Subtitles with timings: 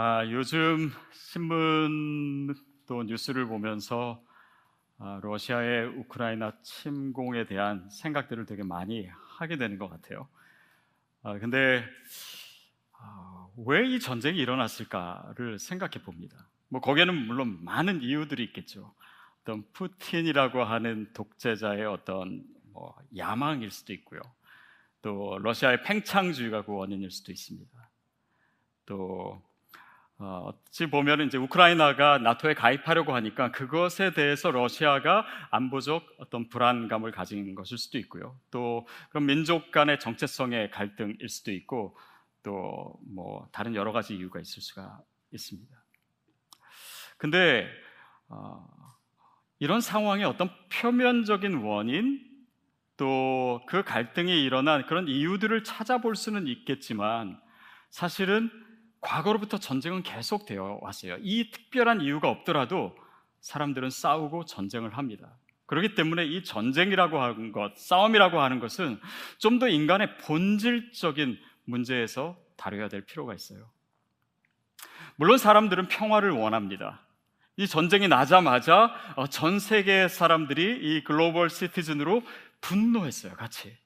[0.00, 2.54] 아, 요즘 신문
[2.86, 4.22] 또 뉴스를 보면서
[4.96, 10.28] 아, 러시아의 우크라이나 침공에 대한 생각들을 되게 많이 하게 되는 것 같아요.
[11.24, 11.84] 아, 근데
[12.92, 16.48] 아, 왜이 전쟁이 일어났을까를 생각해 봅니다.
[16.68, 18.94] 뭐 거기에는 물론 많은 이유들이 있겠죠.
[19.42, 24.20] 어떤 푸틴이라고 하는 독재자의 어떤 뭐 야망일 수도 있고요.
[25.02, 27.68] 또 러시아의 팽창주의가 그 원인일 수도 있습니다.
[28.86, 29.42] 또
[30.20, 37.54] 어, 어찌 보면 이제 우크라이나가 나토에 가입하려고 하니까 그것에 대해서 러시아가 안보적 어떤 불안감을 가진
[37.54, 38.36] 것일 수도 있고요.
[38.50, 41.96] 또 그런 민족 간의 정체성의 갈등일 수도 있고
[42.42, 45.00] 또 뭐 다른 여러 가지 이유가 있을 수가
[45.32, 45.76] 있습니다.
[47.16, 47.68] 근데
[48.28, 48.66] 어,
[49.58, 52.24] 이런 상황의 어떤 표면적인 원인
[52.96, 53.38] 또
[53.68, 57.40] 그 갈등이 일어난 그런 이유들을 찾아볼 수는 있겠지만
[57.90, 58.50] 사실은
[59.00, 61.16] 과거로부터 전쟁은 계속되어 왔어요.
[61.20, 62.96] 이 특별한 이유가 없더라도
[63.40, 65.36] 사람들은 싸우고 전쟁을 합니다.
[65.66, 68.98] 그렇기 때문에 이 전쟁이라고 하는 것, 싸움이라고 하는 것은
[69.38, 73.70] 좀 더 인간의 본질적인 문제에서 다뤄야 될 필요가 있어요.
[75.16, 77.00] 물론 사람들은 평화를 원합니다.
[77.56, 82.22] 이 전쟁이 나자마자 어, 전 세계 사람들이 이 글로벌 시티즌으로
[82.60, 83.76] 분노했어요, 같이.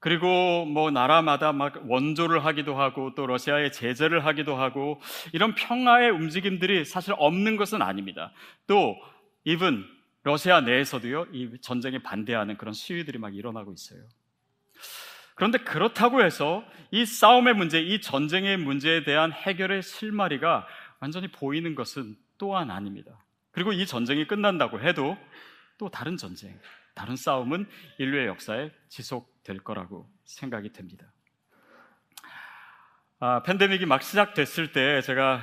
[0.00, 5.00] 그리고 뭐 나라마다 막 원조를 하기도 하고 또 러시아에 제재를 하기도 하고
[5.32, 8.32] 이런 평화의 움직임들이 사실 없는 것은 아닙니다.
[8.66, 8.96] 또
[9.44, 9.84] 이분
[10.22, 14.00] 러시아 내에서도요 이 전쟁에 반대하는 그런 시위들이 막 일어나고 있어요.
[15.34, 20.66] 그런데 그렇다고 해서 이 싸움의 문제, 이 전쟁의 문제에 대한 해결의 실마리가
[21.00, 23.24] 완전히 보이는 것은 또한 아닙니다.
[23.52, 25.16] 그리고 이 전쟁이 끝난다고 해도
[25.78, 26.58] 또 다른 전쟁,
[26.94, 27.66] 다른 싸움은
[27.98, 31.10] 인류의 역사에 지속 될 거라고 생각이 됩니다.
[33.18, 35.42] 아, 팬데믹이 막 시작됐을 때 제가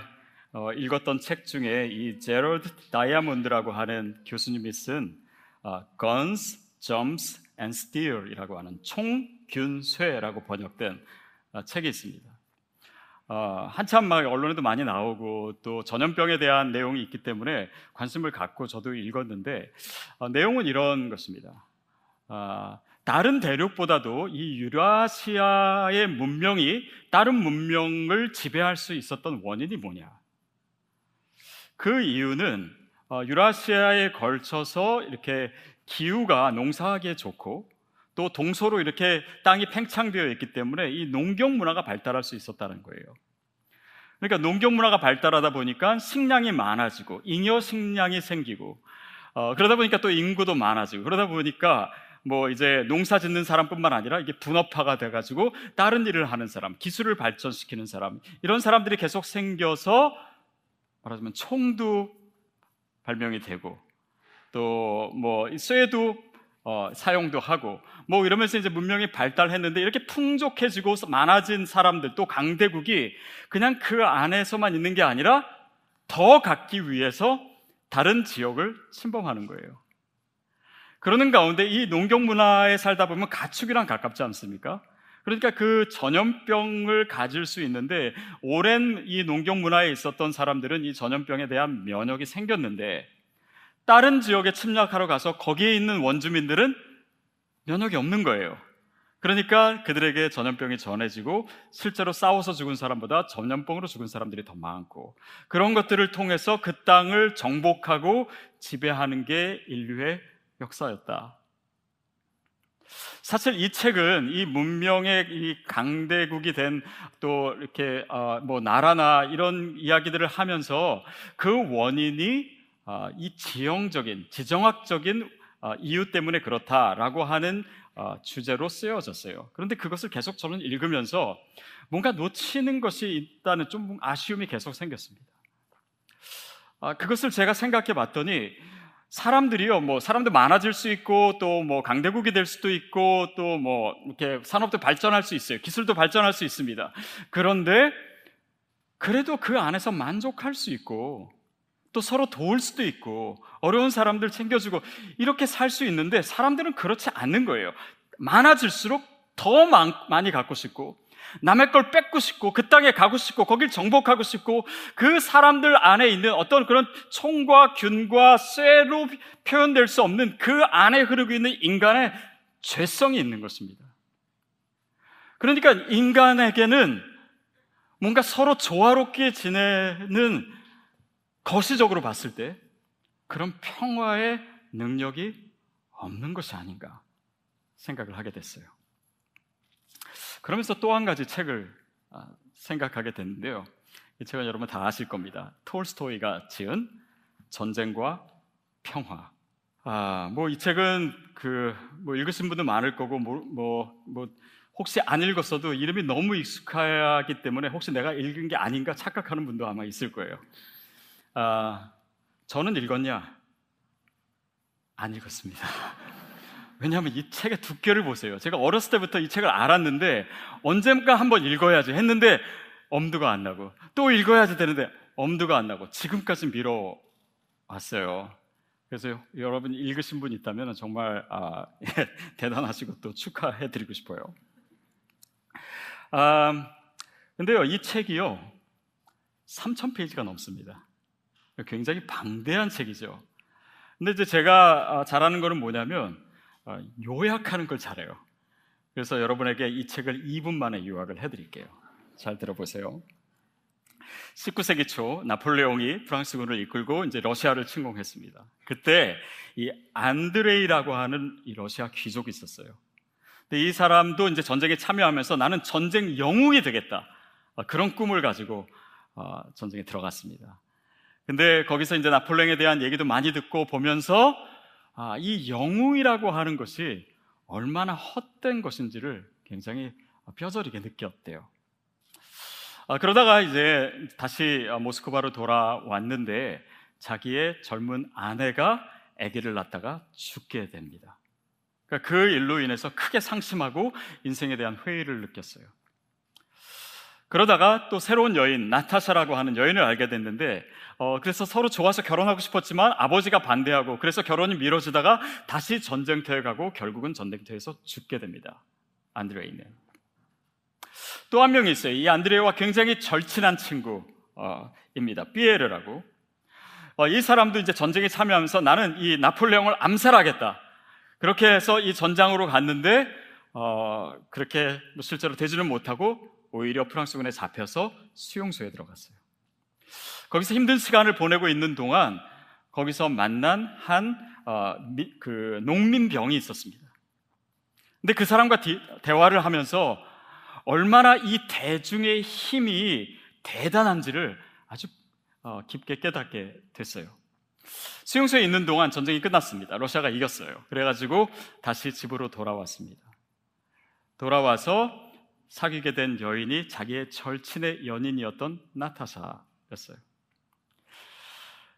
[0.53, 5.17] 어, 읽었던 책 중에 이 제럴드 다이아몬드라고 하는 교수님이 쓴
[5.63, 11.03] 어, Guns, Jumps and Steel이라고 하는 총, 균, 쇠라고 번역된
[11.53, 12.29] 어, 책이 있습니다.
[13.27, 18.93] 어, 한참 막 언론에도 많이 나오고 또 전염병에 대한 내용이 있기 때문에 관심을 갖고 저도
[18.93, 19.71] 읽었는데
[20.19, 21.65] 어, 내용은 이런 것입니다.
[22.27, 30.11] 어, 다른 대륙보다도 이 유라시아의 문명이 다른 문명을 지배할 수 있었던 원인이 뭐냐?
[31.77, 32.75] 그 이유는
[33.09, 35.51] 어, 유라시아에 걸쳐서 이렇게
[35.85, 37.69] 기후가 농사하기에 좋고
[38.15, 43.03] 또 동서로 이렇게 땅이 팽창되어 있기 때문에 이 농경 문화가 발달할 수 있었다는 거예요.
[44.19, 48.81] 그러니까 농경 문화가 발달하다 보니까 식량이 많아지고 잉여 식량이 생기고
[49.35, 51.91] 어, 그러다 보니까 또 인구도 많아지고 그러다 보니까
[52.25, 57.85] 뭐 이제 농사 짓는 사람뿐만 아니라 이게 분업화가 돼가지고 다른 일을 하는 사람, 기술을 발전시키는
[57.85, 60.15] 사람 이런 사람들이 계속 생겨서
[61.03, 62.11] 말하자면 총도
[63.03, 63.79] 발명이 되고
[64.51, 66.15] 또 뭐 쇠도
[66.63, 73.13] 어, 사용도 하고 뭐 이러면서 이제 문명이 발달했는데 이렇게 풍족해지고 많아진 사람들 또 강대국이
[73.49, 75.45] 그냥 그 안에서만 있는 게 아니라
[76.07, 77.39] 더 갖기 위해서
[77.89, 79.79] 다른 지역을 침범하는 거예요.
[81.05, 84.81] 그러는 가운데 이 농경 문화에 살다 보면 가축이랑 가깝지 않습니까?
[85.23, 88.11] 그러니까 그 전염병을 가질 수 있는데
[88.41, 93.07] 오랜 이 농경 문화에 있었던 사람들은 이 전염병에 대한 면역이 생겼는데
[93.85, 96.73] 다른 지역에 침략하러 가서 거기에 있는 원주민들은
[97.65, 98.57] 면역이 없는 거예요.
[99.19, 105.15] 그러니까 그들에게 전염병이 전해지고 실제로 싸워서 죽은 사람보다 전염병으로 죽은 사람들이 더 많고
[105.49, 108.27] 그런 것들을 통해서 그 땅을 정복하고
[108.59, 110.19] 지배하는 게 인류의
[110.61, 111.37] 역사였다.
[113.23, 116.81] 사실 이 책은 이 문명의 이 강대국이 된
[117.19, 121.03] 또 이렇게 어 뭐 나라나 이런 이야기들을 하면서
[121.35, 122.55] 그 원인이
[122.85, 125.27] 어, 이 지형적인, 지정학적인
[125.61, 127.63] 어, 이유 때문에 그렇다라고 하는
[127.95, 129.49] 어, 주제로 쓰여졌어요.
[129.53, 131.39] 그런데 그것을 계속 저는 읽으면서
[131.89, 133.09] 뭔가 놓치는 것이
[133.41, 135.25] 있다는 좀 아쉬움이 계속 생겼습니다.
[136.81, 138.51] 아, 그것을 제가 생각해 봤더니
[139.15, 144.41] 사람들이요, 뭐, 사람도 많아질 수 있고, 또 뭐, 강대국이 될 수도 있고, 또 뭐, 이렇게
[144.43, 145.59] 산업도 발전할 수 있어요.
[145.59, 146.91] 기술도 발전할 수 있습니다.
[147.29, 147.93] 그런데,
[148.97, 151.31] 그래도 그 안에서 만족할 수 있고,
[151.93, 154.81] 또 서로 도울 수도 있고 어려운 사람들 챙겨주고
[155.17, 157.71] 이렇게 살 수 있는데 사람들은 그렇지 않는 거예요.
[158.17, 159.01] 많아질수록
[159.37, 160.97] 더 많이 갖고 싶고
[161.41, 166.33] 남의 걸 뺏고 싶고 그 땅에 가고 싶고 거길 정복하고 싶고 그 사람들 안에 있는
[166.33, 169.07] 어떤 그런 총과 균과 쇠로
[169.43, 172.13] 표현될 수 없는 그 안에 흐르고 있는 인간의
[172.61, 173.83] 죄성이 있는 것입니다.
[175.37, 177.01] 그러니까 인간에게는
[177.99, 180.51] 뭔가 서로 조화롭게 지내는
[181.43, 182.57] 거시적으로 봤을 때
[183.27, 184.39] 그런 평화의
[184.73, 185.33] 능력이
[185.91, 187.01] 없는 것이 아닌가
[187.77, 188.65] 생각을 하게 됐어요.
[190.45, 191.73] 그러면서 또 한 가지 책을
[192.11, 193.65] 아, 생각하게 됐는데요.
[194.21, 195.53] 이 책은 여러분 다 아실 겁니다.
[195.65, 196.87] 톨스토이가 지은
[197.49, 198.23] 전쟁과
[198.83, 199.31] 평화.
[199.83, 204.27] 아, 뭐 이 책은 그 뭐 읽으신 분도 많을 거고 뭐, 뭐, 뭐
[204.77, 209.83] 혹시 안 읽었어도 이름이 너무 익숙하기 때문에 혹시 내가 읽은 게 아닌가 착각하는 분도 아마
[209.83, 210.37] 있을 거예요.
[211.33, 211.91] 아,
[212.45, 213.35] 저는 읽었냐?
[214.95, 215.67] 안 읽었습니다.
[216.85, 218.37] 왜냐하면 이 책의 두께를 보세요.
[218.37, 220.27] 제가 어렸을 때부터 이 책을 알았는데
[220.61, 222.39] 언젠가 한번 읽어야지 했는데
[222.91, 227.01] 엄두가 안 나고 또 읽어야지 되는데 엄두가 안 나고 지금까지 미뤄
[227.67, 228.31] 왔어요.
[228.87, 231.65] 그래서 여러분 읽으신 분 있다면 정말 아,
[232.37, 234.19] 대단하시고 또 축하해드리고 싶어요.
[236.11, 236.69] 아,
[237.35, 238.39] 근데요 이 책이요
[239.47, 240.85] 3천 페이지가 넘습니다.
[241.65, 243.23] 굉장히 방대한 책이죠.
[243.97, 246.25] 근데 이제 제가 아, 잘하는 거는 뭐냐면 아,
[247.03, 248.17] 요약하는 걸 잘해요.
[248.93, 251.65] 그래서 여러분에게 이 책을 2분 만에 요약을 해드릴게요.
[252.17, 253.01] 잘 들어보세요.
[254.35, 258.45] 19세기 초 나폴레옹이 프랑스군을 이끌고 이제 러시아를 침공했습니다.
[258.65, 259.15] 그때
[259.55, 262.67] 이 안드레이라고 하는 이 러시아 귀족이 있었어요.
[263.49, 267.07] 근데 이 사람도 이제 전쟁에 참여하면서 나는 전쟁 영웅이 되겠다
[267.55, 268.67] 아, 그런 꿈을 가지고
[269.55, 270.59] 전쟁에 들어갔습니다.
[271.25, 274.35] 근데 거기서 이제 나폴레옹에 대한 얘기도 많이 듣고 보면서
[274.95, 277.05] 아, 이 영웅이라고 하는 것이
[277.47, 279.91] 얼마나 헛된 것인지를 굉장히
[280.35, 281.47] 뼈저리게 느꼈대요.
[282.87, 286.63] 아, 그러다가 이제 다시 모스크바로 돌아왔는데
[286.99, 288.83] 자기의 젊은 아내가
[289.19, 291.17] 아기를 낳다가 죽게 됩니다.
[291.87, 293.93] 그러니까 그 일로 인해서 크게 상심하고
[294.23, 295.65] 인생에 대한 회의를 느꼈어요.
[297.27, 300.63] 그러다가 또 새로운 여인 나타샤라고 하는 여인을 알게 됐는데
[300.97, 307.13] 어, 그래서 서로 좋아서 결혼하고 싶었지만 아버지가 반대하고 그래서 결혼이 미뤄지다가 다시 전쟁터에 가고 결국은
[307.13, 308.61] 전쟁터에서 죽게 됩니다.
[309.13, 309.65] 안드레이는
[311.31, 311.93] 또 한 명이 있어요.
[311.93, 315.25] 이 안드레이와 굉장히 절친한 친구입니다.
[315.33, 316.03] 피에르라고.
[316.97, 320.61] 어, 이 사람도 이제 전쟁에 참여하면서 나는 이 나폴레옹을 암살하겠다.
[321.19, 323.07] 그렇게 해서 이 전장으로 갔는데
[323.53, 329.17] 어, 그렇게 뭐 실제로 되지는 못하고 오히려 프랑스군에 잡혀서 수용소에 들어갔어요.
[330.29, 332.17] 거기서 힘든 시간을 보내고 있는 동안
[332.71, 334.75] 거기서 만난 한 어,
[335.63, 336.81] 농민병이 있었습니다.
[337.99, 339.97] 근데 그 사람과 디, 대화를 하면서
[340.63, 343.09] 얼마나 이 대중의 힘이
[343.43, 344.87] 대단한지를 아주
[345.43, 347.09] 어, 깊게 깨닫게 됐어요.
[348.05, 349.77] 수용소에 있는 동안 전쟁이 끝났습니다.
[349.77, 350.63] 러시아가 이겼어요.
[350.69, 351.27] 그래가지고
[351.61, 353.01] 다시 집으로 돌아왔습니다.
[354.17, 355.05] 돌아와서
[355.49, 359.97] 사귀게 된 여인이 자기의 절친의 연인이었던 나타샤였어요.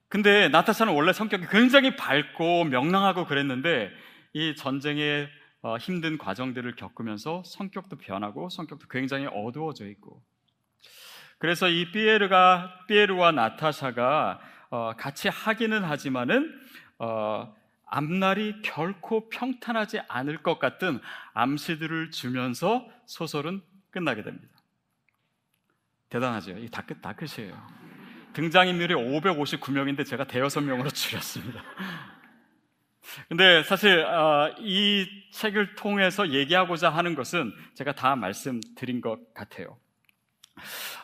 [0.09, 3.91] 근데 나타샤는 원래 성격이 굉장히 밝고 명랑하고 그랬는데
[4.33, 5.29] 이 전쟁의
[5.61, 10.23] 어, 힘든 과정들을 겪으면서 성격도 변하고 성격도 굉장히 어두워져 있고
[11.39, 14.39] 그래서 이 피에르가 피에르와 나타샤가
[14.69, 16.53] 어, 같이 하기는 하지만은
[16.99, 17.53] 어,
[17.89, 20.99] 앞날이 결코 평탄하지 않을 것 같은
[21.33, 24.53] 암시들을 주면서 소설은 끝나게 됩니다.
[26.09, 26.57] 대단하죠?
[26.57, 27.55] 이다 끝, 다 끝이에요.
[28.33, 31.63] 등장인물이 559명인데 제가 대여섯 명으로 줄였습니다.
[33.29, 39.77] 근데 사실 어, 이 책을 통해서 얘기하고자 하는 것은 제가 다 말씀드린 것 같아요.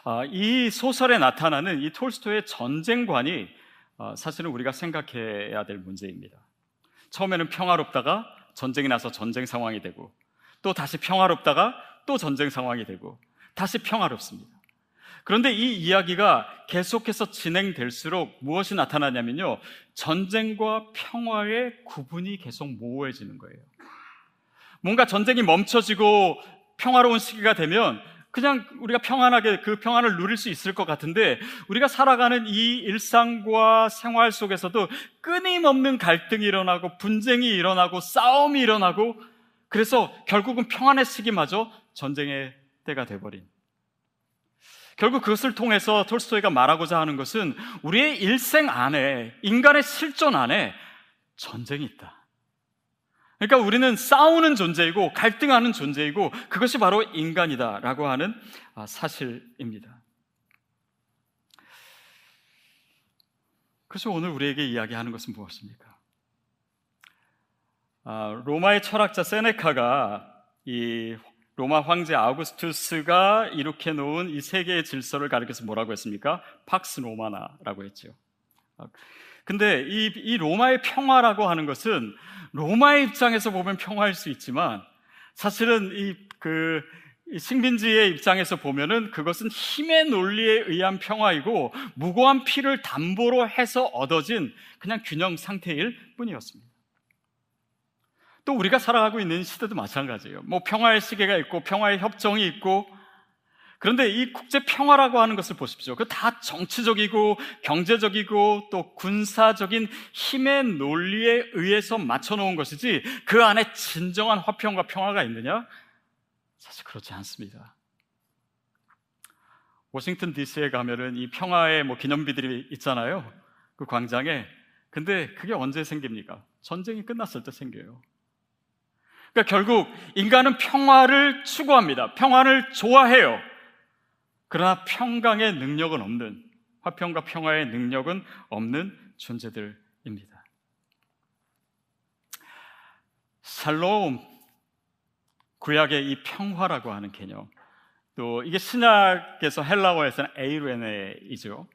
[0.04, 3.48] 어, 이 소설에 나타나는 이 톨스토의 전쟁관이
[3.98, 6.43] 어, 사실은 우리가 생각해야 될 문제입니다.
[7.14, 10.12] 처음에는 평화롭다가 전쟁이 나서 전쟁 상황이 되고
[10.64, 11.76] 또 다시 평화롭다가
[12.08, 13.20] 또 전쟁 상황이 되고
[13.54, 14.50] 다시 평화롭습니다.
[15.24, 19.60] 그런데 이 이야기가 계속해서 진행될수록 무엇이 나타나냐면요.
[19.94, 23.58] 전쟁과 평화의 구분이 계속 모호해지는 거예요.
[24.82, 26.42] 뭔가 전쟁이 멈춰지고
[26.78, 28.02] 평화로운 시기가 되면
[28.34, 34.32] 그냥 우리가 평안하게 그 평안을 누릴 수 있을 것 같은데 우리가 살아가는 이 일상과 생활
[34.32, 34.88] 속에서도
[35.22, 39.22] 끊임없는 갈등이 일어나고 분쟁이 일어나고 싸움이 일어나고
[39.70, 43.48] 그래서 결국은 평안의 시기마저 전쟁의 때가 돼버린
[44.98, 50.74] 결국 그것을 통해서 톨스토이가 말하고자 하는 것은 우리의 일생 안에 인간의 실존 안에
[51.36, 52.23] 전쟁이 있다.
[53.48, 58.34] 그러니까 우리는 싸우는 존재이고 갈등하는 존재이고 그것이 바로 인간이다라고 하는
[58.74, 60.02] 아, 사실입니다.
[63.90, 65.98] 그래서 오늘 우리에게 이야기하는 것은 무엇입니까?
[68.06, 71.18] 아, 로마의 철학자 세네카가 이
[71.56, 76.42] 로마 황제 아우구스투스가 이렇게 놓은 이 세계의 질서를 가리켜서 뭐라고 했습니까?
[76.66, 78.16] 팍스 로마나라고 했죠.
[79.44, 82.16] 아, 근데 이, 이 로마의 평화라고 하는 것은
[82.52, 84.82] 로마의 입장에서 보면 평화일 수 있지만
[85.36, 86.84] 사실은 이 그
[87.38, 95.38] 식민지의 입장에서 보면은 그것은 힘의 논리에 의한 평화이고 무고한 피를 담보로 해서 얻어진 그냥 균형
[95.38, 96.70] 상태일 뿐이었습니다.
[98.44, 100.42] 또 우리가 살아가고 있는 시대도 마찬가지예요.
[100.44, 102.86] 뭐 평화의 시계가 있고 평화의 협정이 있고
[103.84, 105.98] 그런데 이 국제 평화라고 하는 것을 보십시오.
[105.98, 114.84] 그 다 정치적이고 경제적이고 또 군사적인 힘의 논리에 의해서 맞춰놓은 것이지 그 안에 진정한 화평과
[114.84, 115.68] 평화가 있느냐?
[116.60, 117.76] 사실 그렇지 않습니다.
[119.92, 123.30] 워싱턴 DC에 가면은 이 평화의 뭐 기념비들이 있잖아요.
[123.76, 124.46] 그 광장에.
[124.92, 126.42] 근데 그게 언제 생깁니까?
[126.62, 128.02] 전쟁이 끝났을 때 생겨요.
[129.34, 132.14] 그러니까 결국 인간은 평화를 추구합니다.
[132.14, 133.52] 평화를 좋아해요.
[134.54, 136.44] 그러나 평강의 능력은 없는,
[136.82, 140.44] 화평과 평화의 능력은 없는 존재들입니다.
[143.42, 144.20] 샬롬,
[145.58, 147.50] 구약의 이 평화라고 하는 개념,
[148.16, 151.68] 또 이게 신약에서 헬라어에서는 에이르네이죠.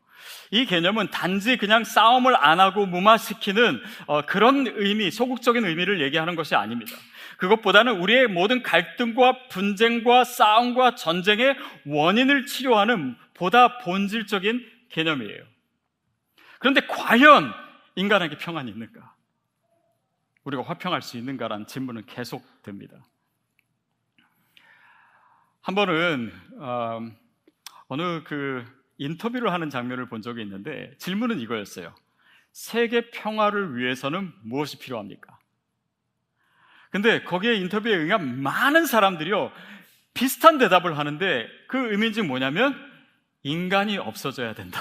[0.52, 6.54] 이 개념은 단지 그냥 싸움을 안 하고 무마시키는 어, 그런 의미, 소극적인 의미를 얘기하는 것이
[6.54, 6.92] 아닙니다.
[7.38, 15.44] 그것보다는 우리의 모든 갈등과 분쟁과 싸움과 전쟁의 원인을 치료하는 보다 본질적인 개념이에요.
[16.58, 17.52] 그런데 과연
[17.94, 19.14] 인간에게 평안이 있는가?
[20.44, 23.06] 우리가 화평할 수 있는가라는 질문은 계속 됩니다.
[25.60, 27.00] 한 번은 어,
[27.86, 28.64] 어느 그
[28.96, 31.94] 인터뷰를 하는 장면을 본 적이 있는데 질문은 이거였어요.
[32.50, 35.37] 세계 평화를 위해서는 무엇이 필요합니까?
[36.90, 39.52] 근데 거기에 인터뷰에 응한 많은 사람들이요
[40.14, 42.76] 비슷한 대답을 하는데 그 의미는 뭐냐면
[43.42, 44.80] 인간이 없어져야 된다.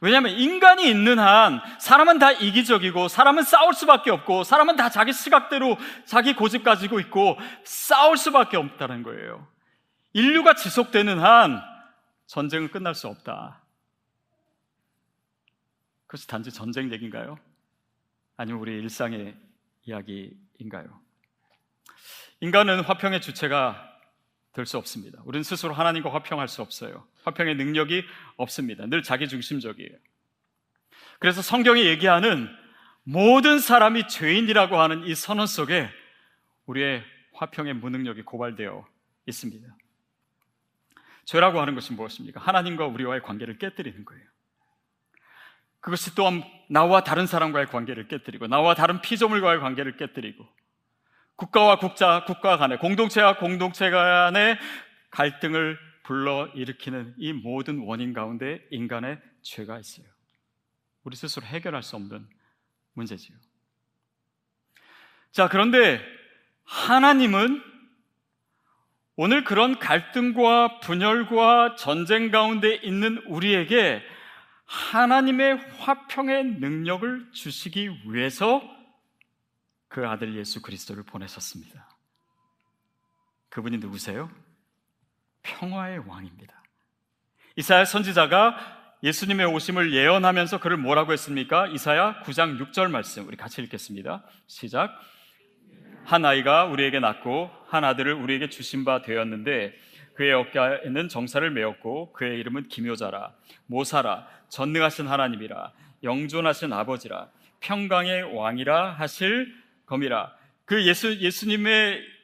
[0.00, 5.78] 왜냐하면 인간이 있는 한 사람은 다 이기적이고 사람은 싸울 수밖에 없고 사람은 다 자기 시각대로
[6.04, 9.46] 자기 고집 가지고 있고 싸울 수밖에 없다는 거예요.
[10.12, 11.62] 인류가 지속되는 한
[12.26, 13.60] 전쟁은 끝날 수 없다.
[16.06, 17.38] 그것이 단지 전쟁 얘기인가요?
[18.36, 19.34] 아니면 우리 일상의
[19.84, 21.00] 이야기인가요?
[22.40, 23.90] 인간은 화평의 주체가
[24.52, 25.20] 될 수 없습니다.
[25.24, 27.06] 우리는 스스로 하나님과 화평할 수 없어요.
[27.24, 28.04] 화평의 능력이
[28.36, 28.86] 없습니다.
[28.86, 29.90] 늘 자기 중심적이에요.
[31.18, 32.48] 그래서 성경이 얘기하는
[33.02, 35.90] 모든 사람이 죄인이라고 하는 이 선언 속에
[36.66, 38.86] 우리의 화평의 무능력이 고발되어
[39.26, 39.76] 있습니다.
[41.24, 42.40] 죄라고 하는 것이 무엇입니까?
[42.40, 44.24] 하나님과 우리와의 관계를 깨뜨리는 거예요.
[45.84, 50.48] 그것이 또한 나와 다른 사람과의 관계를 깨뜨리고 나와 다른 피조물과의 관계를 깨뜨리고
[51.36, 54.58] 국가와 국자, 국가 간의 공동체와 공동체 간의
[55.10, 60.06] 갈등을 불러 일으키는 이 모든 원인 가운데 인간의 죄가 있어요.
[61.02, 62.26] 우리 스스로 해결할 수 없는
[62.94, 63.36] 문제지요.
[65.32, 66.00] 자, 그런데
[66.64, 67.62] 하나님은
[69.16, 74.02] 오늘 그런 갈등과 분열과 전쟁 가운데 있는 우리에게
[74.66, 78.62] 하나님의 화평의 능력을 주시기 위해서
[79.88, 81.88] 그 아들 예수 그리스도를 보내셨습니다.
[83.50, 84.30] 그분이 누구세요?
[85.42, 86.62] 평화의 왕입니다.
[87.56, 88.56] 이사야 선지자가
[89.04, 91.68] 예수님의 오심을 예언하면서 그를 뭐라고 했습니까?
[91.68, 94.24] 이사야 9장 6절 말씀 우리 같이 읽겠습니다.
[94.46, 94.98] 시작.
[96.04, 99.74] 한 아이가 우리에게 낳고 한 아들을 우리에게 주신 바 되었는데
[100.14, 103.32] 그의 어깨에는 정사를 메었고 그의 이름은 기묘자라
[103.66, 107.28] 모사라 전능하신 하나님이라 영존하신 아버지라
[107.60, 109.54] 평강의 왕이라 하실
[109.86, 110.32] 검이라
[110.64, 112.14] 그 예수 예수님의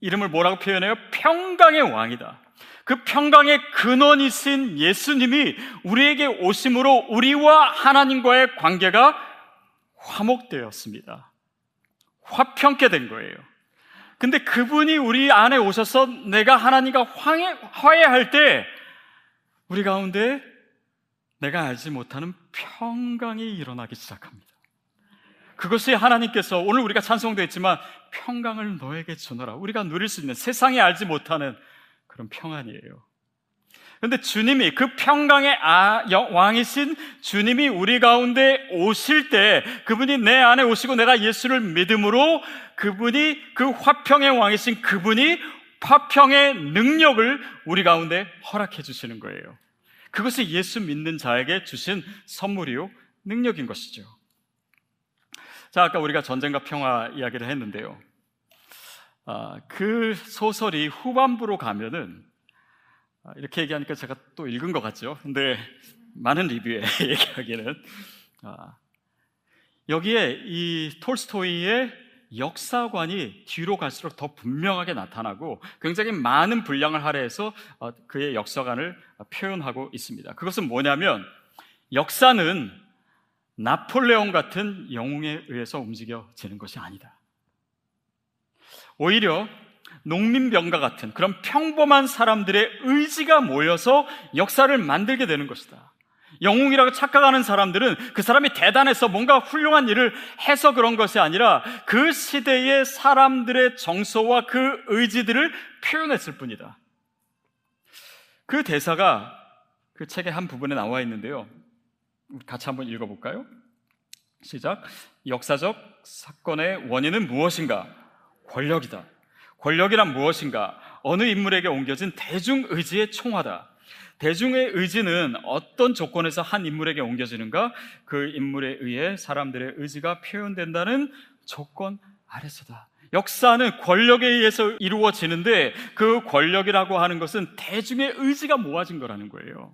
[0.00, 0.94] 이름을 뭐라고 표현해요?
[1.10, 2.40] 평강의 왕이다.
[2.84, 9.16] 그 평강의 근원이신 예수님이 우리에게 오심으로 우리와 하나님과의 관계가
[9.96, 11.32] 화목되었습니다.
[12.22, 13.34] 화평케 된 거예요.
[14.18, 18.64] 근데 그분이 우리 안에 오셔서 내가 하나님과 화해, 화해할 때
[19.68, 20.42] 우리 가운데
[21.38, 24.46] 내가 알지 못하는 평강이 일어나기 시작합니다.
[25.56, 27.78] 그것이 하나님께서 오늘 우리가 찬송도 했지만
[28.10, 29.54] 평강을 너에게 주노라.
[29.54, 31.56] 우리가 누릴 수 있는 세상에 알지 못하는
[32.06, 33.05] 그런 평안이에요.
[33.98, 40.96] 그런데 주님이 그 평강의 아, 왕이신 주님이 우리 가운데 오실 때 그분이 내 안에 오시고
[40.96, 42.42] 내가 예수를 믿음으로
[42.76, 45.38] 그분이 그 화평의 왕이신 그분이
[45.80, 49.56] 화평의 능력을 우리 가운데 허락해 주시는 거예요.
[50.10, 52.90] 그것이 예수 믿는 자에게 주신 선물이요
[53.24, 54.02] 능력인 것이죠.
[55.70, 57.98] 자, 아까 우리가 전쟁과 평화 이야기를 했는데요.
[59.26, 62.35] 아, 그 소설이 후반부로 가면은 아,
[63.36, 65.18] 이렇게 얘기하니까 제가 또 읽은 것 같죠.
[65.22, 65.58] 근데
[66.14, 67.82] 많은 리뷰에 얘기하기는
[68.42, 68.76] 아,
[69.88, 72.06] 여기에 이 톨스토이의
[72.36, 78.96] 역사관이 뒤로 갈수록 더 분명하게 나타나고 굉장히 많은 분량을 할애해서 어, 그의 역사관을
[79.30, 80.34] 표현하고 있습니다.
[80.34, 81.24] 그것은 뭐냐면
[81.92, 82.70] 역사는
[83.56, 87.18] 나폴레옹 같은 영웅에 의해서 움직여지는 것이 아니다.
[88.98, 89.48] 오히려
[90.04, 95.92] 농민병과 같은 그런 평범한 사람들의 의지가 모여서 역사를 만들게 되는 것이다.
[96.42, 100.14] 영웅이라고 착각하는 사람들은 그 사람이 대단해서 뭔가 훌륭한 일을
[100.46, 105.52] 해서 그런 것이 아니라 그 시대의 사람들의 정서와 그 의지들을
[105.84, 106.78] 표현했을 뿐이다.
[108.46, 109.32] 그 대사가
[109.94, 111.48] 그 책의 한 부분에 나와 있는데요.
[112.44, 113.46] 같이 한번 읽어볼까요?
[114.42, 114.82] 시작.
[115.26, 117.88] 역사적 사건의 원인은 무엇인가?
[118.48, 119.04] 권력이다.
[119.58, 120.78] 권력이란 무엇인가?
[121.02, 123.68] 어느 인물에게 옮겨진 대중 의지의 총화다.
[124.18, 127.72] 대중의 의지는 어떤 조건에서 한 인물에게 옮겨지는가?
[128.04, 131.12] 그 인물에 의해 사람들의 의지가 표현된다는
[131.44, 132.88] 조건 아래서다.
[133.12, 139.72] 역사는 권력에 의해서 이루어지는데 그 권력이라고 하는 것은 대중의 의지가 모아진 거라는 거예요.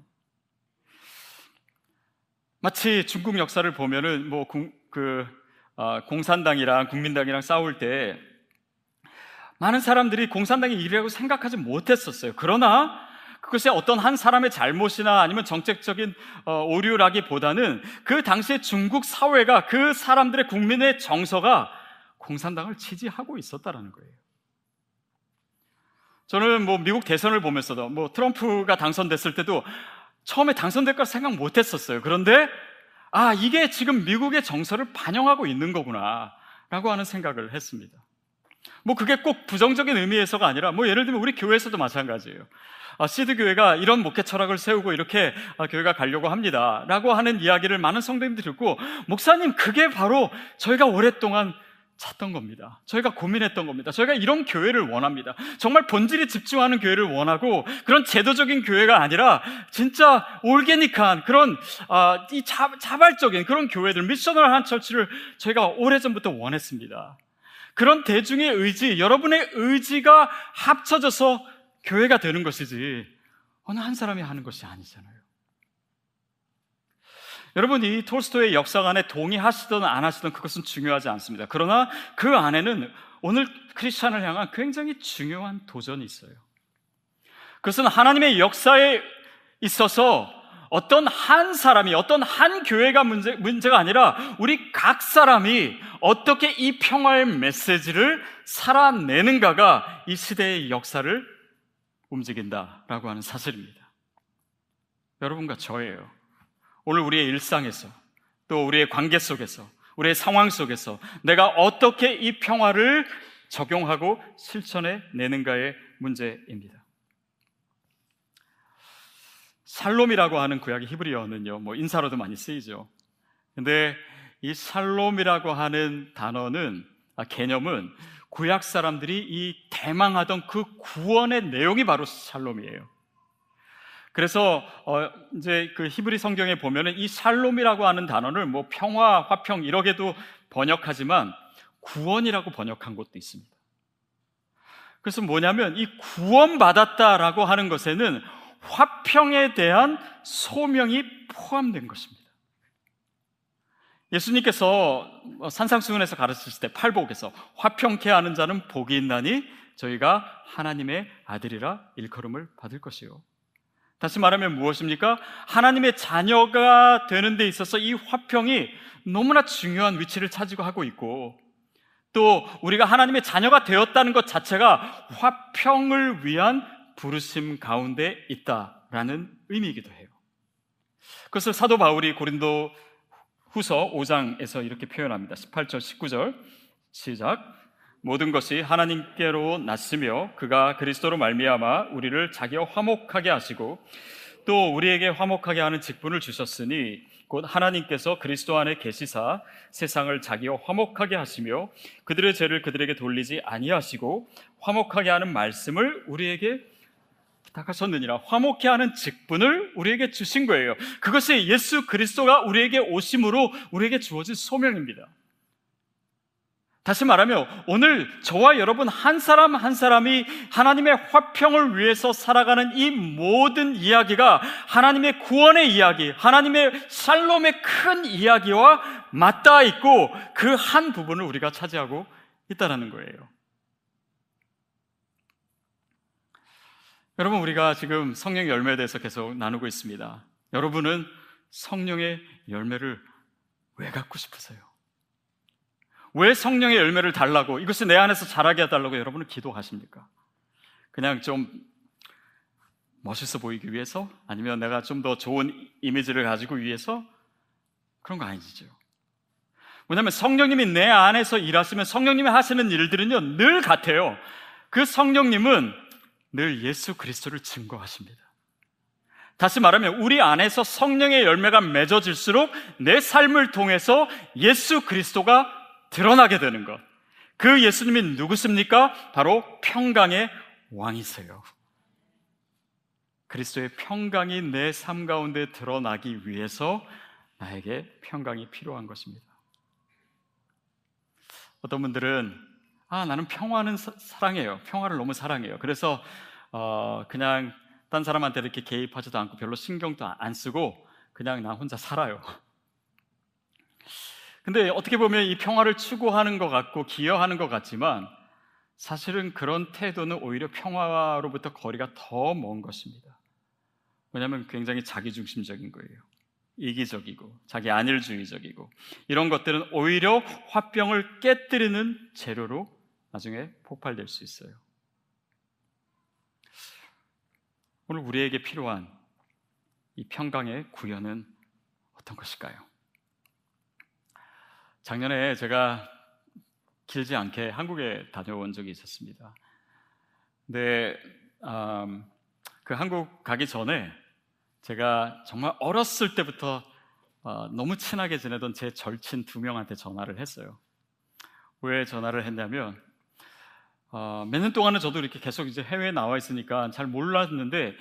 [2.61, 5.27] 마치 중국 역사를 보면은 뭐그
[5.75, 8.19] 어, 공산당이랑 국민당이랑 싸울 때
[9.63, 12.33] 많은 사람들이 공산당이 이라고 생각하지 못했었어요.
[12.35, 12.99] 그러나
[13.41, 16.15] 그것이 어떤 한 사람의 잘못이나 아니면 정책적인
[16.47, 21.71] 어, 오류라기보다는 그 당시에 중국 사회가 그 사람들의 국민의 정서가
[22.19, 24.11] 공산당을 지지하고 있었다라는 거예요.
[26.27, 29.63] 저는 뭐 미국 대선을 보면서도 뭐 트럼프가 당선됐을 때도
[30.25, 32.03] 처음에 당선될 걸 생각 못 했었어요.
[32.03, 32.49] 그런데
[33.13, 36.33] 아, 이게 지금 미국의 정서를 반영하고 있는 거구나
[36.69, 38.02] 라고 하는 생각을 했습니다.
[38.83, 42.47] 뭐 그게 꼭 부정적인 의미에서가 아니라 뭐 예를 들면 우리 교회에서도 마찬가지예요.
[42.99, 46.85] 아, 시드 교회가 이런 목회 철학을 세우고 이렇게 아, 교회가 가려고 합니다.
[46.89, 51.55] 라고 하는 이야기를 많은 성도님들이 듣고, 목사님, 그게 바로 저희가 오랫동안
[51.97, 52.81] 찾던 겁니다.
[52.87, 53.93] 저희가 고민했던 겁니다.
[53.93, 55.35] 저희가 이런 교회를 원합니다.
[55.59, 61.57] 정말 본질에 집중하는 교회를 원하고 그런 제도적인 교회가 아니라 진짜 올게닉한 그런
[61.89, 67.17] 아, 이 자, 자발적인 그런 교회들 미셔널한 처치를 저희가 오래전부터 원했습니다.
[67.75, 71.45] 그런 대중의 의지, 여러분의 의지가 합쳐져서
[71.85, 73.07] 교회가 되는 것이지
[73.65, 75.13] 어느 한 사람이 하는 것이 아니잖아요.
[77.57, 81.47] 여러분, 이 톨스토의 역사관에 동의하시든 안 하시든 그것은 중요하지 않습니다.
[81.49, 86.33] 그러나 그 안에는 오늘 크리스찬을 향한 굉장히 중요한 도전이 있어요.
[87.57, 89.03] 그것은 하나님의 역사에
[89.61, 90.42] 있어서
[90.73, 97.27] 어떤 한 사람이, 어떤 한 교회가 문제, 문제가 아니라 우리 각 사람이 어떻게 이 평화의
[97.27, 101.27] 메시지를 살아내는가가 이 시대의 역사를
[102.09, 103.93] 움직인다라고 하는 사실입니다.
[105.21, 106.11] 여러분과 저예요.
[106.87, 107.89] 오늘 우리의 일상에서
[108.49, 113.07] 또 우리의 관계 속에서 우리의 상황 속에서 내가 어떻게 이 평화를
[113.51, 116.82] 적용하고 실천해 내는가의 문제입니다.
[119.73, 122.91] 살롬이라고 하는 구약의 히브리어는요, 뭐 인사로도 많이 쓰이죠.
[123.55, 123.97] 근데
[124.43, 127.91] 이 살롬이라고 하는 단어는, 아, 개념은
[128.29, 132.87] 구약 사람들이 이 대망하던 그 구원의 내용이 바로 샬롬이에요.
[134.13, 140.15] 그래서 어 이제 그 히브리 성경에 보면은 이 샬롬이라고 하는 단어를 뭐 평화, 화평 이렇게도
[140.51, 141.33] 번역하지만
[141.81, 143.51] 구원이라고 번역한 것도 있습니다.
[145.01, 148.23] 그래서 뭐냐면 이 구원받았다라고 하는 것에는
[148.63, 152.23] 화평에 대한 소명이 포함된 것입니다.
[154.13, 155.11] 예수님께서
[155.51, 159.45] 산상수훈에서 가르치실 때 팔복에서 화평케 하는 자는 복이 있나니
[159.77, 163.23] 저희가 하나님의 아들이라 일컬음을 받을 것이요.
[163.99, 165.19] 다시 말하면 무엇입니까?
[165.47, 168.69] 하나님의 자녀가 되는 데 있어서 이 화평이
[169.07, 171.39] 너무나 중요한 위치를 차지고 하고 있고
[172.13, 180.09] 또 우리가 하나님의 자녀가 되었다는 것 자체가 화평을 위한 부르심 가운데 있다라는 의미이기도 해요.
[181.25, 182.71] 그것을 사도 바울이 고린도
[183.51, 185.35] 후서 5장에서 이렇게 표현합니다.
[185.35, 186.35] 18절, 19절.
[186.91, 187.63] 시작.
[188.03, 193.79] 모든 것이 하나님께로 났으며 그가 그리스도로 말미암아 우리를 자기와 화목하게 하시고
[194.45, 201.71] 또 우리에게 화목하게 하는 직분을 주셨으니 곧 하나님께서 그리스도 안에 계시사 세상을 자기와 화목하게 하시며
[202.05, 204.29] 그들의 죄를 그들에게 돌리지 아니하시고
[204.61, 206.61] 화목하게 하는 말씀을 우리에게
[207.53, 210.75] 부탁하셨느니라 화목해 하는 직분을 우리에게 주신 거예요.
[211.01, 215.07] 그것이 예수 그리스도가 우리에게 오심으로 우리에게 주어진 소명입니다.
[216.85, 223.77] 다시 말하면 오늘 저와 여러분 한 사람 한 사람이 하나님의 화평을 위해서 살아가는 이 모든
[223.77, 232.05] 이야기가 하나님의 구원의 이야기, 하나님의 샬롬의 큰 이야기와 맞닿아 있고 그 한 부분을 우리가 차지하고
[232.51, 233.29] 있다는 거예요.
[237.23, 240.25] 여러분 우리가 지금 성령의 열매에 대해서 계속 나누고 있습니다.
[240.55, 241.07] 여러분은
[241.51, 243.01] 성령의 열매를
[243.77, 244.59] 왜 갖고 싶으세요?
[246.15, 250.05] 왜 성령의 열매를 달라고 이것이 내 안에서 자라게 해달라고 여러분은 기도하십니까?
[250.91, 251.49] 그냥 좀
[253.05, 257.05] 멋있어 보이기 위해서 아니면 내가 좀 더 좋은 이미지를 가지고 위해서
[258.03, 258.65] 그런 거 아니죠.
[259.87, 264.19] 왜냐하면 성령님이 내 안에서 일하시면 성령님이 하시는 일들은요 늘 같아요.
[264.71, 265.83] 그 성령님은
[266.33, 268.21] 늘 예수 그리스도를 증거하십니다.
[269.37, 275.51] 다시 말하면 우리 안에서 성령의 열매가 맺어질수록 내 삶을 통해서 예수 그리스도가
[275.91, 276.81] 드러나게 되는 것.
[277.37, 278.93] 그 예수님이 누구십니까?
[279.13, 280.31] 바로 평강의
[280.71, 281.43] 왕이세요.
[283.27, 286.87] 그리스도의 평강이 내 삶 가운데 드러나기 위해서
[287.39, 289.27] 나에게 평강이 필요한 것입니다.
[291.63, 292.52] 어떤 분들은
[292.93, 295.59] 아 나는 평화는 사, 랑해요 평화를 너무 사랑해요.
[295.61, 296.03] 그래서
[296.51, 297.55] 어, 그냥
[297.89, 302.21] 딴 사람한테 이렇게 개입하지도 않고 별로 신경도 안 쓰고 그냥 나 혼자 살아요.
[304.43, 308.07] 근데 어떻게 보면 이 평화를 추구하는 것 같고 기여하는 것 같지만
[308.77, 313.19] 사실은 그런 태도는 오히려 평화로부터 거리가 더 먼 것입니다.
[314.13, 315.99] 왜냐하면 굉장히 자기중심적인 거예요.
[316.59, 318.71] 이기적이고 자기 안일주의적이고
[319.09, 320.19] 이런 것들은 오히려
[320.51, 322.82] 화병을 깨뜨리는 재료로
[323.13, 324.55] 나중에 폭발될 수 있어요.
[327.87, 328.91] 오늘 우리에게 필요한
[329.97, 331.27] 이 평강의 구현은
[331.93, 332.59] 어떤 것일까요?
[334.83, 335.89] 작년에 제가
[336.87, 339.35] 길지 않게 한국에 다녀온 적이 있었습니다.
[340.47, 340.99] 근데
[341.45, 342.11] 음,
[342.65, 343.93] 그 한국 가기 전에
[344.63, 346.63] 제가 정말 어렸을 때부터
[347.25, 350.59] 어, 너무 친하게 지내던 제 절친 두 명한테 전화를 했어요.
[351.61, 352.83] 왜 전화를 했냐면
[353.93, 357.77] 어, 몇년 동안은 저도 이렇게 계속 이제 해외에 나와 있으니까 잘 몰랐는데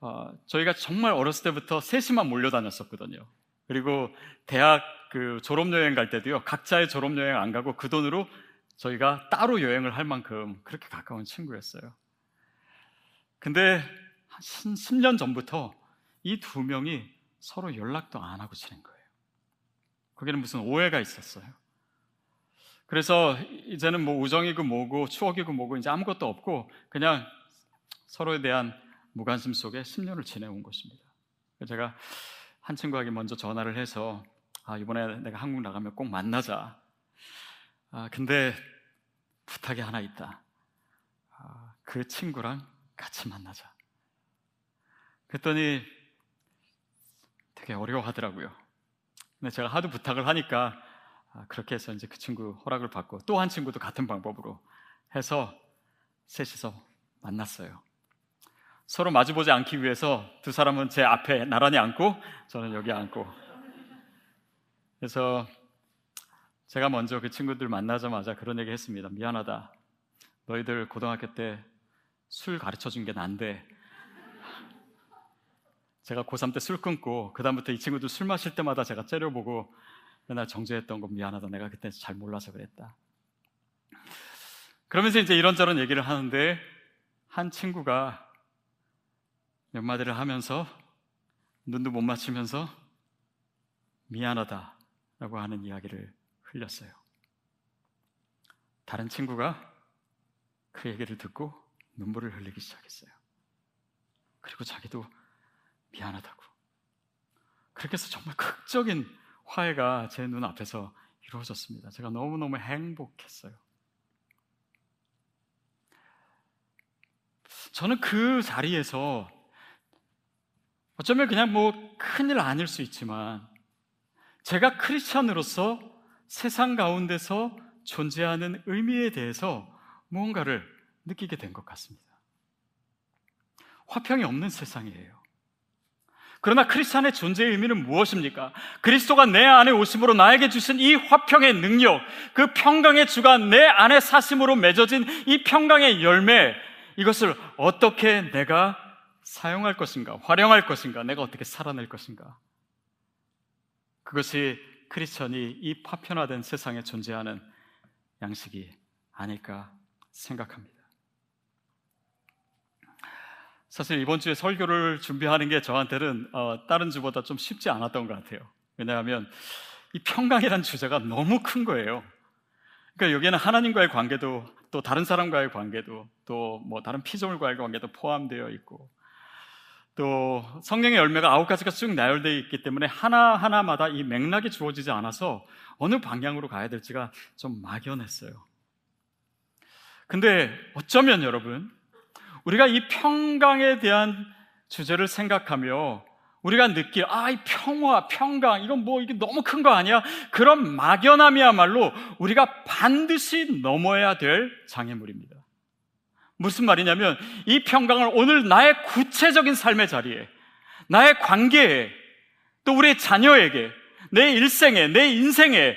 [0.00, 3.26] 어, 저희가 정말 어렸을 때부터 셋이만 몰려다녔었거든요.
[3.66, 4.10] 그리고
[4.46, 8.28] 대학 그 졸업 여행 갈 때도요, 각자의 졸업 여행 안 가고 그 돈으로
[8.76, 11.94] 저희가 따로 여행을 할 만큼 그렇게 가까운 친구였어요.
[13.38, 13.78] 근데
[14.28, 15.74] 한 10년 전부터
[16.24, 18.98] 이 두 명이 서로 연락도 안 하고 지낸 거예요.
[20.14, 21.44] 거기는 무슨 오해가 있었어요.
[22.86, 27.26] 그래서 이제는 뭐 우정이고 뭐고 추억이고 뭐고 이제 아무것도 없고 그냥
[28.06, 28.74] 서로에 대한
[29.12, 31.02] 무관심 속에 10년을 지내온 것입니다.
[31.66, 31.96] 제가
[32.60, 34.22] 한 친구에게 먼저 전화를 해서
[34.64, 36.80] 아, 이번에 내가 한국 나가면 꼭 만나자.
[37.90, 38.54] 아, 근데
[39.46, 40.42] 부탁이 하나 있다.
[41.30, 42.66] 아, 그 친구랑
[42.96, 43.70] 같이 만나자.
[45.26, 45.82] 그랬더니
[47.54, 48.50] 되게 어려워하더라고요.
[49.38, 50.93] 근데 제가 하도 부탁을 하니까 아,
[51.48, 54.60] 그렇게 해서 이제 그 친구 허락을 받고 또 한 친구도 같은 방법으로
[55.14, 55.52] 해서
[56.26, 56.74] 셋이서
[57.22, 57.82] 만났어요.
[58.86, 62.14] 서로 마주보지 않기 위해서 두 사람은 제 앞에 나란히 앉고
[62.48, 63.26] 저는 여기 앉고
[64.98, 65.46] 그래서
[66.66, 69.08] 제가 먼저 그 친구들 만나자마자 그런 얘기 했습니다.
[69.10, 69.72] 미안하다.
[70.46, 71.58] 너희들 고등학교 때
[72.28, 73.64] 술 가르쳐 준 게 난데
[76.02, 79.72] 제가 고3 때 술 끊고 그다음부터 이 친구들 술 마실 때마다 제가 째려보고
[80.26, 81.48] 맨날 정죄했던 건 미안하다.
[81.48, 82.96] 내가 그때 잘 몰라서 그랬다.
[84.88, 86.58] 그러면서 이제 이런저런 얘기를 하는데
[87.28, 88.30] 한 친구가
[89.72, 90.66] 몇 마디를 하면서
[91.66, 92.68] 눈도 못 맞추면서
[94.06, 94.78] 미안하다.
[95.18, 96.90] 라고 하는 이야기를 흘렸어요.
[98.84, 99.72] 다른 친구가
[100.72, 101.54] 그 얘기를 듣고
[101.96, 103.10] 눈물을 흘리기 시작했어요.
[104.40, 105.04] 그리고 자기도
[105.92, 106.42] 미안하다고.
[107.72, 110.94] 그렇게 해서 정말 극적인 화해가 제 눈앞에서
[111.26, 111.90] 이루어졌습니다.
[111.90, 113.52] 제가 너무너무 행복했어요.
[117.72, 119.28] 저는 그 자리에서
[120.96, 123.46] 어쩌면 그냥 뭐 큰일 아닐 수 있지만
[124.44, 125.80] 제가 크리스천으로서
[126.28, 129.68] 세상 가운데서 존재하는 의미에 대해서
[130.08, 130.64] 무언가를
[131.04, 132.04] 느끼게 된 것 같습니다.
[133.88, 135.23] 화평이 없는 세상이에요.
[136.44, 138.52] 그러나 크리스천의 존재의 의미는 무엇입니까?
[138.82, 142.02] 그리스도가 내 안에 오심으로 나에게 주신 이 화평의 능력,
[142.34, 146.54] 그 평강의 주가 내 안에 사심으로 맺어진 이 평강의 열매,
[146.96, 148.76] 이것을 어떻게 내가
[149.22, 152.36] 사용할 것인가, 활용할 것인가, 내가 어떻게 살아낼 것인가.
[154.02, 157.40] 그것이 크리스천이 이 파편화된 세상에 존재하는
[158.20, 158.70] 양식이
[159.12, 159.72] 아닐까
[160.10, 160.73] 생각합니다.
[163.74, 168.48] 사실 이번 주에 설교를 준비하는 게 저한테는 어, 다른 주보다 좀 쉽지 않았던 것 같아요.
[168.76, 169.28] 왜냐하면
[169.92, 172.04] 이 평강이라는 주제가 너무 큰 거예요.
[172.96, 178.88] 그러니까 여기에는 하나님과의 관계도 또 다른 사람과의 관계도 또 뭐 다른 피조물과의 관계도 포함되어 있고
[179.96, 185.44] 또 성령의 열매가 아홉 가지가 쭉 나열되어 있기 때문에 하나하나마다 이 맥락이 주어지지 않아서
[185.78, 188.30] 어느 방향으로 가야 될지가 좀 막연했어요.
[190.06, 191.72] 근데 어쩌면 여러분,
[192.44, 194.26] 우리가 이 평강에 대한
[194.68, 196.04] 주제를 생각하며
[196.42, 200.02] 우리가 느낄, 아, 이 평화, 평강, 이건 뭐, 이게 너무 큰 거 아니야?
[200.30, 205.34] 그런 막연함이야말로 우리가 반드시 넘어야 될 장애물입니다.
[206.36, 210.28] 무슨 말이냐면, 이 평강을 오늘 나의 구체적인 삶의 자리에,
[210.88, 211.90] 나의 관계에,
[212.64, 213.70] 또 우리 자녀에게,
[214.10, 215.76] 내 일생에, 내 인생에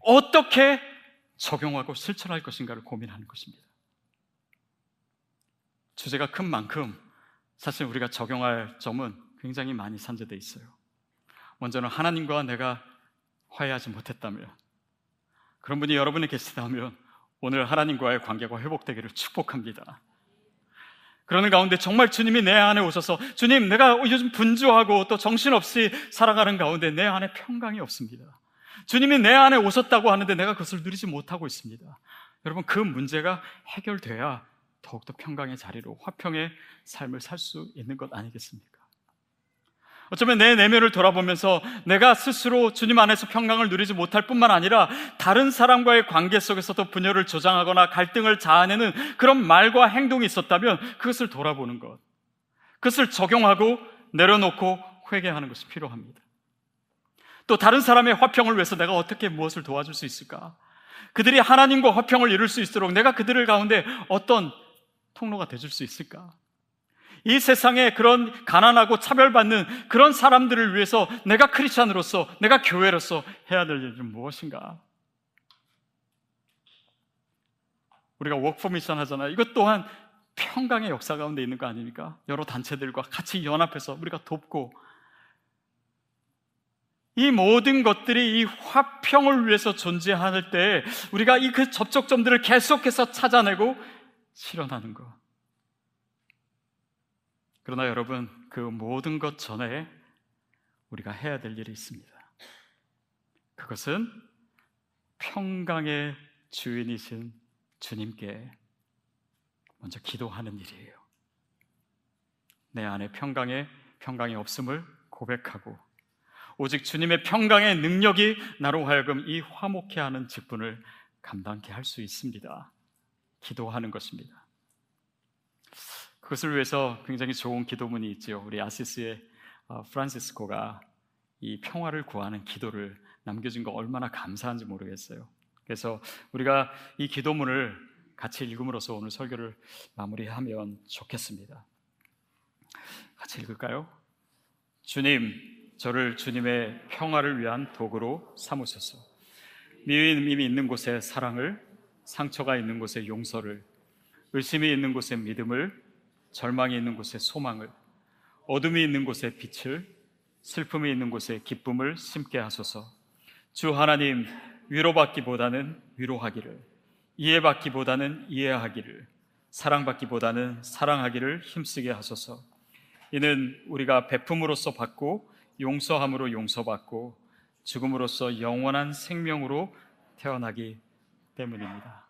[0.00, 0.78] 어떻게
[1.38, 3.64] 적용하고 실천할 것인가를 고민하는 것입니다.
[6.02, 6.98] 주제가 큰 만큼
[7.56, 10.64] 사실 우리가 적용할 점은 굉장히 많이 산재되어 있어요.
[11.58, 12.82] 먼저는 하나님과 내가
[13.50, 14.50] 화해하지 못했다면
[15.60, 16.96] 그런 분이 여러분이 계시다면
[17.40, 20.00] 오늘 하나님과의 관계가 회복되기를 축복합니다.
[21.24, 26.90] 그러는 가운데 정말 주님이 내 안에 오셔서 주님 내가 요즘 분주하고 또 정신없이 살아가는 가운데
[26.90, 28.24] 내 안에 평강이 없습니다.
[28.86, 31.84] 주님이 내 안에 오셨다고 하는데 내가 그것을 누리지 못하고 있습니다.
[32.44, 34.44] 여러분 그 문제가 해결돼야
[34.82, 36.50] 더욱더 평강의 자리로 화평의
[36.84, 38.72] 삶을 살 수 있는 것 아니겠습니까?
[40.10, 46.06] 어쩌면 내 내면을 돌아보면서 내가 스스로 주님 안에서 평강을 누리지 못할 뿐만 아니라 다른 사람과의
[46.06, 51.98] 관계 속에서도 분열을 조장하거나 갈등을 자아내는 그런 말과 행동이 있었다면 그것을 돌아보는 것.
[52.74, 53.78] 그것을 적용하고
[54.12, 54.78] 내려놓고
[55.10, 56.20] 회개하는 것이 필요합니다.
[57.46, 60.54] 또 다른 사람의 화평을 위해서 내가 어떻게 무엇을 도와줄 수 있을까?
[61.14, 64.52] 그들이 하나님과 화평을 이룰 수 있도록 내가 그들을 가운데 어떤
[65.14, 66.32] 통로가 되줄 수 있을까?
[67.24, 74.10] 이 세상에 그런 가난하고 차별받는 그런 사람들을 위해서 내가 크리스찬으로서, 내가 교회로서 해야 될 일은
[74.10, 74.78] 무엇인가?
[78.18, 79.30] 우리가 워크포 미션 하잖아요.
[79.30, 79.84] 이것 또한
[80.34, 82.16] 평강의 역사 가운데 있는 거 아닙니까?
[82.28, 84.72] 여러 단체들과 같이 연합해서 우리가 돕고
[87.14, 93.76] 이 모든 것들이 이 화평을 위해서 존재할 때 우리가 이 그 접촉점들을 계속해서 찾아내고
[94.34, 95.12] 실현하는 것.
[97.62, 99.88] 그러나 여러분, 그 모든 것 전에
[100.90, 102.12] 우리가 해야 될 일이 있습니다.
[103.54, 104.10] 그것은
[105.18, 106.16] 평강의
[106.50, 107.32] 주인이신
[107.80, 108.50] 주님께
[109.78, 110.92] 먼저 기도하는 일이에요.
[112.72, 113.68] 내 안에 평강의
[114.00, 115.78] 평강이 없음을 고백하고
[116.58, 120.82] 오직 주님의 평강의 능력이 나로 하여금 이 화목해 하는 직분을
[121.22, 122.72] 감당케 할 수 있습니다.
[123.42, 124.46] 기도하는 것입니다.
[126.20, 128.42] 그것을 위해서 굉장히 좋은 기도문이 있죠.
[128.46, 129.20] 우리 아시스의
[129.68, 130.80] 어, 프란시스코가
[131.40, 135.28] 이 평화를 구하는 기도를 남겨준 거 얼마나 감사한지 모르겠어요.
[135.64, 136.00] 그래서
[136.32, 137.76] 우리가 이 기도문을
[138.16, 139.56] 같이 읽음으로써 오늘 설교를
[139.94, 141.64] 마무리하면 좋겠습니다.
[143.16, 143.88] 같이 읽을까요?
[144.82, 145.32] 주님,
[145.76, 148.98] 저를 주님의 평화를 위한 도구로 삼으소서.
[149.86, 151.60] 미움이 있는 곳에 사랑을,
[152.04, 153.64] 상처가 있는 곳에 용서를,
[154.32, 155.72] 의심이 있는 곳에 믿음을,
[156.32, 157.70] 절망이 있는 곳에 소망을,
[158.46, 159.86] 어둠이 있는 곳에 빛을,
[160.42, 162.84] 슬픔이 있는 곳에 기쁨을 심게 하소서.
[163.52, 164.26] 주 하나님,
[164.68, 166.60] 위로받기보다는 위로하기를,
[167.16, 169.06] 이해받기보다는 이해하기를,
[169.50, 172.42] 사랑받기보다는 사랑하기를 힘쓰게 하소서.
[173.12, 177.18] 이는 우리가 베품으로써 받고 용서함으로 용서받고
[177.62, 179.74] 죽음으로써 영원한 생명으로
[180.16, 180.78] 태어나기
[181.36, 182.01] 때문입니다.